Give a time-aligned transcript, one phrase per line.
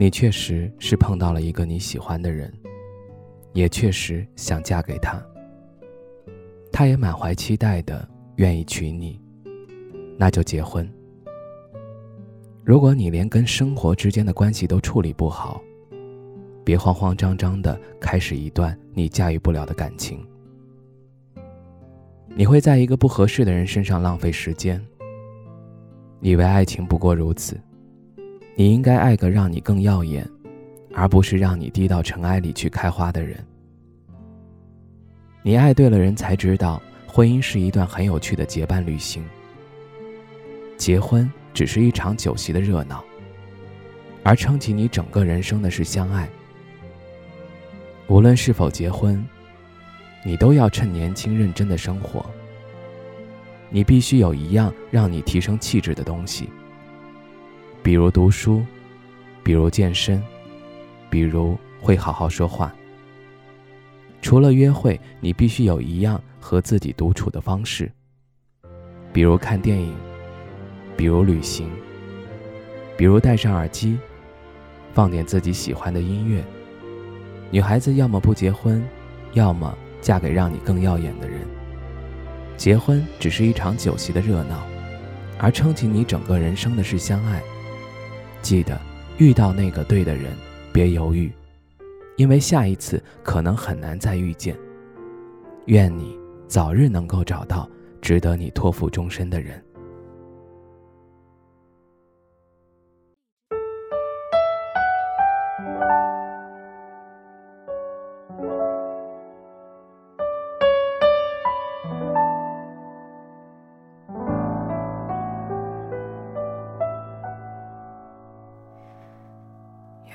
[0.00, 2.50] 你确实是碰到了一个你喜欢的人，
[3.52, 5.22] 也确实想嫁给他。
[6.72, 9.20] 他也满怀期待的愿意娶你，
[10.16, 10.90] 那就结婚。
[12.64, 15.60] 如果你连跟生活之间的关系都处理不好，
[16.64, 20.26] 别慌慌张张的开始一段你驾驭不了的感情。
[22.28, 24.82] 你会在一个不合适的人身上浪费时间，
[26.22, 27.60] 以为爱情不过如此。
[28.54, 30.28] 你应该爱个让你更耀眼，
[30.94, 33.42] 而不是让你低到尘埃里去开花的人。
[35.42, 39.24] 你爱对了人，才知道婚姻是一段很有趣的结伴旅行。
[40.76, 43.02] 结婚只是一场酒席的热闹，
[44.22, 46.28] 而撑起你整个人生的是相爱。
[48.06, 49.24] 无论是否结婚，
[50.24, 52.24] 你都要趁年轻认真的生活。
[53.70, 56.50] 你必须有一样让你提升气质的东西。
[57.90, 58.64] 比如读书，
[59.42, 60.22] 比如健身，
[61.10, 62.72] 比如会好好说话。
[64.22, 67.90] 除了约会，你必须有一样和自己独处的方式，
[69.12, 69.92] 比如看电影，
[70.96, 71.68] 比如旅行，
[72.96, 73.98] 比如戴上耳机，
[74.94, 76.44] 放点自己喜欢的音乐。
[77.50, 78.80] 女孩子要么不结婚，
[79.32, 81.40] 要么嫁给让你更耀眼的人。
[82.56, 84.64] 结婚只是一场酒席的热闹，
[85.40, 87.42] 而撑起你整个人生的是相爱。
[88.42, 88.80] 记得
[89.18, 90.32] 遇到那个对的人，
[90.72, 91.30] 别犹豫，
[92.16, 94.56] 因为下一次可能很难再遇见。
[95.66, 96.16] 愿你
[96.48, 97.68] 早日能够找到
[98.00, 99.62] 值得你托付终身的人。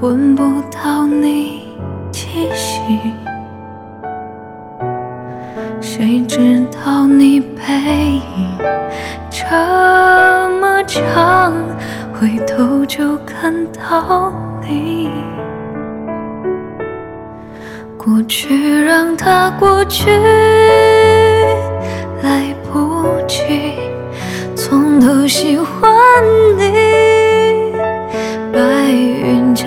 [0.00, 1.66] 闻不到你
[2.12, 2.80] 气息，
[5.80, 7.64] 谁知道你背
[8.36, 8.58] 影
[9.28, 9.44] 这
[10.60, 11.52] 么长，
[12.14, 14.32] 回头就看到
[14.62, 15.10] 你。
[17.96, 20.12] 过去让它过去，